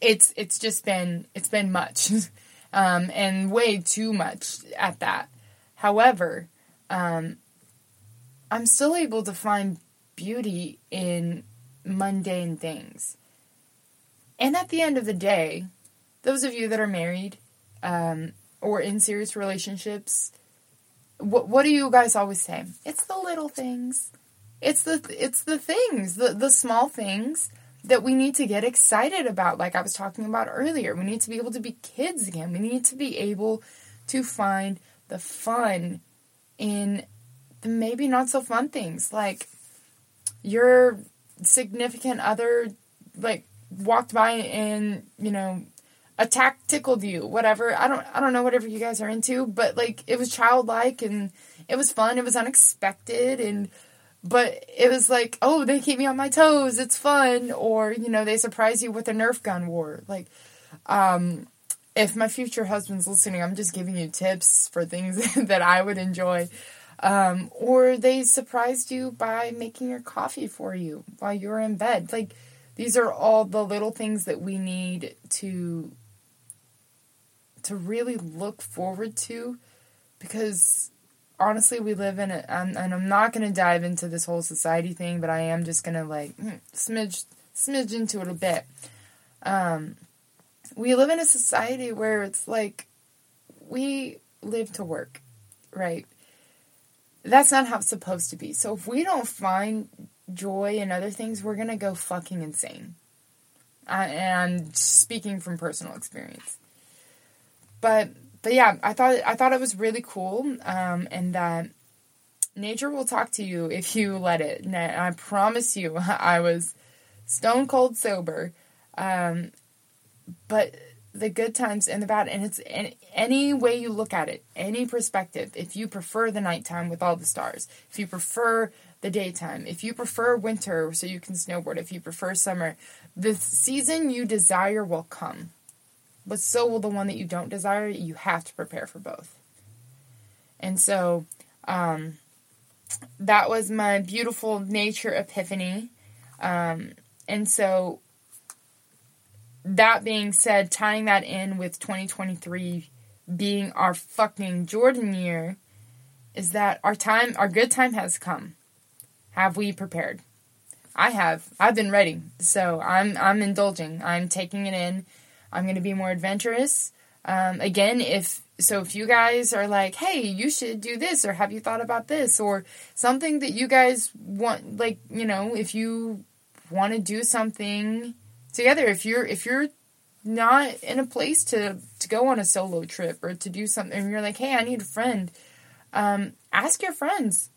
it's 0.00 0.32
it's 0.36 0.58
just 0.58 0.84
been 0.84 1.26
it's 1.34 1.48
been 1.48 1.72
much, 1.72 2.10
um, 2.72 3.10
and 3.12 3.50
way 3.50 3.78
too 3.78 4.12
much 4.12 4.58
at 4.76 5.00
that. 5.00 5.28
However, 5.76 6.48
um, 6.90 7.36
I'm 8.50 8.66
still 8.66 8.94
able 8.94 9.22
to 9.24 9.32
find 9.32 9.78
beauty 10.16 10.78
in 10.90 11.44
mundane 11.84 12.56
things. 12.56 13.16
And 14.38 14.56
at 14.56 14.68
the 14.68 14.80
end 14.80 14.98
of 14.98 15.06
the 15.06 15.14
day, 15.14 15.66
those 16.22 16.44
of 16.44 16.54
you 16.54 16.68
that 16.68 16.80
are 16.80 16.86
married 16.86 17.38
um, 17.82 18.32
or 18.60 18.80
in 18.80 19.00
serious 19.00 19.36
relationships, 19.36 20.32
what 21.18 21.48
what 21.48 21.62
do 21.64 21.70
you 21.70 21.90
guys 21.90 22.16
always 22.16 22.40
say? 22.40 22.64
It's 22.84 23.04
the 23.04 23.18
little 23.18 23.48
things. 23.48 24.10
It's 24.60 24.82
the 24.82 25.04
it's 25.10 25.42
the 25.42 25.58
things, 25.58 26.16
the 26.16 26.32
the 26.32 26.50
small 26.50 26.88
things 26.88 27.50
that 27.84 28.02
we 28.02 28.14
need 28.14 28.34
to 28.36 28.46
get 28.46 28.64
excited 28.64 29.26
about 29.26 29.58
like 29.58 29.76
I 29.76 29.82
was 29.82 29.92
talking 29.92 30.24
about 30.24 30.48
earlier. 30.50 30.94
We 30.94 31.04
need 31.04 31.20
to 31.22 31.30
be 31.30 31.36
able 31.36 31.52
to 31.52 31.60
be 31.60 31.76
kids 31.82 32.26
again. 32.26 32.52
We 32.52 32.58
need 32.58 32.84
to 32.86 32.96
be 32.96 33.18
able 33.18 33.62
to 34.08 34.22
find 34.22 34.80
the 35.08 35.18
fun 35.18 36.00
in 36.58 37.04
the 37.60 37.68
maybe 37.68 38.08
not 38.08 38.28
so 38.28 38.40
fun 38.40 38.68
things 38.68 39.12
like 39.12 39.48
your 40.42 40.98
significant 41.42 42.20
other 42.20 42.68
like 43.16 43.46
walked 43.70 44.14
by 44.14 44.32
and 44.32 45.06
you 45.18 45.30
know 45.30 45.62
attack 46.18 46.64
tickled 46.68 47.02
you 47.02 47.26
whatever 47.26 47.76
i 47.76 47.88
don't 47.88 48.06
i 48.14 48.20
don't 48.20 48.32
know 48.32 48.42
whatever 48.42 48.68
you 48.68 48.78
guys 48.78 49.00
are 49.00 49.08
into 49.08 49.46
but 49.46 49.76
like 49.76 50.04
it 50.06 50.18
was 50.18 50.30
childlike 50.34 51.02
and 51.02 51.32
it 51.68 51.76
was 51.76 51.92
fun 51.92 52.18
it 52.18 52.24
was 52.24 52.36
unexpected 52.36 53.40
and 53.40 53.68
but 54.24 54.64
it 54.76 54.90
was 54.90 55.08
like 55.08 55.38
oh 55.42 55.64
they 55.64 55.80
keep 55.80 55.98
me 55.98 56.06
on 56.06 56.16
my 56.16 56.28
toes. 56.28 56.78
It's 56.78 56.96
fun. 56.96 57.52
Or 57.52 57.92
you 57.92 58.08
know 58.08 58.24
they 58.24 58.38
surprise 58.38 58.82
you 58.82 58.90
with 58.90 59.08
a 59.08 59.12
nerf 59.12 59.42
gun 59.42 59.66
war. 59.66 60.02
Like 60.08 60.26
um 60.86 61.46
if 61.94 62.16
my 62.16 62.26
future 62.26 62.64
husband's 62.64 63.06
listening 63.06 63.40
i'm 63.40 63.54
just 63.54 63.72
giving 63.72 63.96
you 63.96 64.08
tips 64.08 64.68
for 64.72 64.84
things 64.84 65.32
that 65.46 65.62
i 65.62 65.80
would 65.80 65.98
enjoy. 65.98 66.48
Um, 67.00 67.50
or 67.52 67.96
they 67.96 68.22
surprised 68.22 68.90
you 68.90 69.12
by 69.12 69.52
making 69.56 69.90
your 69.90 70.00
coffee 70.00 70.46
for 70.46 70.74
you 70.74 71.04
while 71.18 71.34
you're 71.34 71.60
in 71.60 71.76
bed. 71.76 72.12
Like 72.12 72.34
these 72.76 72.96
are 72.96 73.12
all 73.12 73.44
the 73.44 73.64
little 73.64 73.90
things 73.90 74.24
that 74.24 74.40
we 74.40 74.58
need 74.58 75.16
to 75.30 75.92
to 77.64 77.76
really 77.76 78.16
look 78.16 78.60
forward 78.60 79.16
to 79.16 79.58
because 80.18 80.90
honestly 81.38 81.80
we 81.80 81.94
live 81.94 82.18
in 82.18 82.30
it 82.30 82.44
and 82.48 82.76
I'm 82.78 83.08
not 83.08 83.32
going 83.32 83.46
to 83.46 83.54
dive 83.54 83.84
into 83.84 84.08
this 84.08 84.24
whole 84.24 84.42
society 84.42 84.92
thing 84.92 85.20
but 85.20 85.30
i 85.30 85.40
am 85.40 85.64
just 85.64 85.84
going 85.84 85.94
to 85.94 86.04
like 86.04 86.34
hmm, 86.36 86.56
smidge 86.72 87.24
smidge 87.54 87.94
into 87.94 88.20
it 88.20 88.28
a 88.28 88.34
bit. 88.34 88.64
Um, 89.42 89.96
we 90.74 90.94
live 90.94 91.10
in 91.10 91.20
a 91.20 91.24
society 91.24 91.92
where 91.92 92.22
it's 92.22 92.48
like 92.48 92.86
we 93.68 94.18
live 94.42 94.72
to 94.72 94.84
work 94.84 95.20
right? 95.74 96.06
That's 97.22 97.50
not 97.50 97.66
how 97.66 97.78
it's 97.78 97.88
supposed 97.88 98.30
to 98.30 98.36
be. 98.36 98.52
So 98.52 98.74
if 98.74 98.86
we 98.86 99.02
don't 99.02 99.26
find 99.26 99.88
joy 100.32 100.78
and 100.78 100.92
other 100.92 101.10
things 101.10 101.42
we're 101.42 101.56
going 101.56 101.68
to 101.68 101.76
go 101.76 101.94
fucking 101.94 102.42
insane. 102.42 102.94
Uh, 103.86 104.06
and 104.08 104.74
speaking 104.74 105.40
from 105.40 105.58
personal 105.58 105.94
experience. 105.94 106.56
But 107.82 108.08
but 108.44 108.52
yeah, 108.52 108.76
I 108.82 108.92
thought 108.92 109.16
I 109.26 109.34
thought 109.34 109.54
it 109.54 109.60
was 109.60 109.74
really 109.74 110.04
cool, 110.06 110.56
um, 110.64 111.08
and 111.10 111.34
that 111.34 111.70
nature 112.54 112.90
will 112.90 113.06
talk 113.06 113.30
to 113.32 113.42
you 113.42 113.66
if 113.70 113.96
you 113.96 114.18
let 114.18 114.42
it. 114.42 114.64
And 114.64 114.76
I, 114.76 115.10
promise 115.12 115.76
you, 115.76 115.96
I 115.96 116.38
was 116.40 116.74
stone 117.26 117.66
cold 117.66 117.96
sober, 117.96 118.52
um, 118.96 119.50
but 120.46 120.74
the 121.14 121.30
good 121.30 121.54
times 121.54 121.88
and 121.88 122.02
the 122.02 122.06
bad, 122.06 122.28
and 122.28 122.44
it's 122.44 122.60
any, 122.66 122.98
any 123.14 123.54
way 123.54 123.76
you 123.76 123.90
look 123.90 124.12
at 124.12 124.28
it, 124.28 124.44
any 124.54 124.84
perspective. 124.84 125.52
If 125.54 125.74
you 125.74 125.88
prefer 125.88 126.30
the 126.30 126.42
nighttime 126.42 126.90
with 126.90 127.02
all 127.02 127.16
the 127.16 127.24
stars, 127.24 127.66
if 127.90 127.98
you 127.98 128.06
prefer 128.06 128.70
the 129.00 129.10
daytime, 129.10 129.66
if 129.66 129.82
you 129.82 129.94
prefer 129.94 130.36
winter 130.36 130.92
so 130.92 131.06
you 131.06 131.18
can 131.18 131.34
snowboard, 131.34 131.78
if 131.78 131.92
you 131.92 132.00
prefer 132.00 132.34
summer, 132.34 132.76
the 133.16 133.34
season 133.34 134.10
you 134.10 134.26
desire 134.26 134.84
will 134.84 135.04
come 135.04 135.50
but 136.26 136.40
so 136.40 136.66
will 136.66 136.80
the 136.80 136.88
one 136.88 137.06
that 137.06 137.16
you 137.16 137.24
don't 137.24 137.48
desire. 137.48 137.88
You 137.88 138.14
have 138.14 138.44
to 138.44 138.54
prepare 138.54 138.86
for 138.86 138.98
both. 138.98 139.36
And 140.60 140.80
so, 140.80 141.26
um, 141.66 142.18
that 143.18 143.48
was 143.48 143.70
my 143.70 144.00
beautiful 144.00 144.60
nature 144.60 145.14
epiphany. 145.14 145.90
Um, 146.40 146.92
and 147.28 147.48
so, 147.48 148.00
that 149.64 150.04
being 150.04 150.32
said, 150.32 150.70
tying 150.70 151.06
that 151.06 151.24
in 151.24 151.56
with 151.56 151.78
2023 151.78 152.88
being 153.34 153.72
our 153.72 153.94
fucking 153.94 154.66
Jordan 154.66 155.14
year, 155.14 155.56
is 156.34 156.50
that 156.50 156.80
our 156.84 156.94
time, 156.94 157.34
our 157.38 157.48
good 157.48 157.70
time 157.70 157.94
has 157.94 158.18
come. 158.18 158.54
Have 159.30 159.56
we 159.56 159.72
prepared? 159.72 160.20
I 160.96 161.10
have. 161.10 161.48
I've 161.58 161.74
been 161.74 161.90
ready. 161.90 162.20
So 162.38 162.80
I'm 162.80 163.16
I'm 163.16 163.42
indulging. 163.42 164.02
I'm 164.02 164.28
taking 164.28 164.66
it 164.66 164.74
in 164.74 165.06
I'm 165.54 165.64
going 165.64 165.76
to 165.76 165.80
be 165.80 165.94
more 165.94 166.10
adventurous. 166.10 166.92
Um, 167.24 167.60
again, 167.60 168.00
if 168.00 168.42
so, 168.58 168.80
if 168.80 168.94
you 168.94 169.06
guys 169.06 169.52
are 169.52 169.66
like, 169.66 169.94
hey, 169.94 170.20
you 170.20 170.50
should 170.50 170.80
do 170.80 170.96
this, 170.98 171.24
or 171.24 171.32
have 171.32 171.52
you 171.52 171.60
thought 171.60 171.80
about 171.80 172.06
this, 172.06 172.38
or 172.38 172.64
something 172.94 173.38
that 173.38 173.52
you 173.52 173.66
guys 173.66 174.10
want, 174.14 174.76
like, 174.76 174.98
you 175.10 175.24
know, 175.24 175.54
if 175.54 175.74
you 175.74 176.24
want 176.70 176.92
to 176.92 176.98
do 176.98 177.24
something 177.24 178.14
together, 178.52 178.84
if 178.84 179.06
you're, 179.06 179.24
if 179.24 179.46
you're 179.46 179.68
not 180.22 180.74
in 180.82 180.98
a 180.98 181.06
place 181.06 181.44
to, 181.44 181.78
to 181.98 182.08
go 182.08 182.28
on 182.28 182.38
a 182.38 182.44
solo 182.44 182.84
trip 182.84 183.24
or 183.24 183.34
to 183.34 183.50
do 183.50 183.66
something, 183.66 183.98
and 183.98 184.10
you're 184.10 184.20
like, 184.20 184.36
hey, 184.36 184.54
I 184.54 184.62
need 184.62 184.82
a 184.82 184.84
friend, 184.84 185.30
um, 185.92 186.34
ask 186.52 186.82
your 186.82 186.92
friends. 186.92 187.50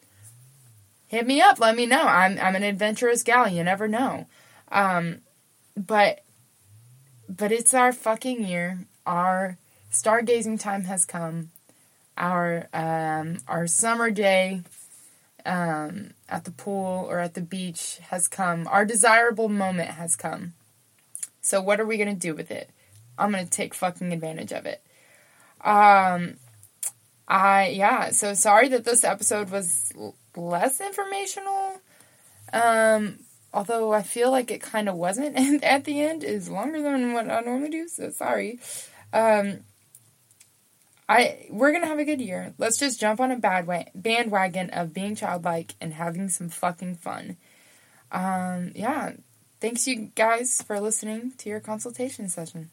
Hit 1.08 1.26
me 1.26 1.42
up. 1.42 1.60
Let 1.60 1.76
me 1.76 1.86
know. 1.86 2.02
I'm, 2.02 2.38
I'm 2.38 2.56
an 2.56 2.64
adventurous 2.64 3.24
gal. 3.24 3.48
You 3.48 3.64
never 3.64 3.88
know. 3.88 4.28
Um, 4.70 5.20
but 5.78 6.22
but 7.30 7.52
it's 7.52 7.74
our 7.74 7.92
fucking 7.92 8.46
year. 8.46 8.80
Our 9.06 9.58
stargazing 9.92 10.60
time 10.60 10.86
has 10.86 11.06
come. 11.06 11.52
Our 12.18 12.68
um, 12.74 13.38
our 13.48 13.68
summer 13.68 14.10
day 14.10 14.62
um, 15.46 16.12
at 16.28 16.46
the 16.46 16.52
pool 16.52 17.06
or 17.10 17.20
at 17.20 17.34
the 17.34 17.42
beach 17.42 18.00
has 18.10 18.28
come. 18.28 18.68
Our 18.68 18.86
desirable 18.86 19.50
moment 19.50 19.92
has 19.92 20.16
come. 20.16 20.54
So 21.42 21.62
what 21.62 21.80
are 21.80 21.86
we 21.86 21.98
gonna 21.98 22.16
do 22.16 22.34
with 22.34 22.52
it? 22.52 22.70
I'm 23.18 23.32
gonna 23.32 23.46
take 23.46 23.74
fucking 23.74 24.12
advantage 24.12 24.52
of 24.52 24.66
it. 24.66 24.82
Um, 25.64 26.38
I 27.28 27.70
yeah. 27.70 28.12
So 28.12 28.34
sorry 28.34 28.70
that 28.70 28.86
this 28.86 29.04
episode 29.04 29.50
was 29.50 29.92
less 30.36 30.82
informational. 30.82 31.82
Um, 32.54 33.20
although 33.54 33.94
I 33.94 34.04
feel 34.04 34.32
like 34.32 34.52
it 34.52 34.62
kind 34.62 34.90
of 34.90 34.96
wasn't 34.96 35.36
at 35.64 35.86
the 35.86 36.02
end, 36.02 36.24
is 36.24 36.50
longer 36.50 36.82
than 36.82 37.14
what 37.14 37.30
I 37.30 37.42
normally 37.42 37.70
do. 37.70 37.88
So 37.88 38.10
sorry. 38.10 38.60
Um, 39.14 39.60
I 41.10 41.48
we're 41.50 41.72
gonna 41.72 41.88
have 41.88 42.00
a 42.00 42.06
good 42.06 42.22
year. 42.22 42.54
Let's 42.58 42.78
just 42.78 43.00
jump 43.00 43.20
on 43.20 43.32
a 43.32 43.38
bad 43.38 43.66
way, 43.66 43.92
bandwagon 43.96 44.70
of 44.72 44.94
being 44.94 45.16
childlike 45.16 45.76
and 45.80 45.94
having 45.94 46.30
some 46.30 46.50
fucking 46.50 46.96
fun. 46.96 47.38
Um, 48.12 48.72
yeah. 48.76 49.14
Thanks 49.60 49.88
you 49.88 50.12
guys 50.16 50.62
for 50.62 50.80
listening 50.80 51.34
to 51.38 51.50
your 51.50 51.60
consultation 51.60 52.30
session. 52.30 52.70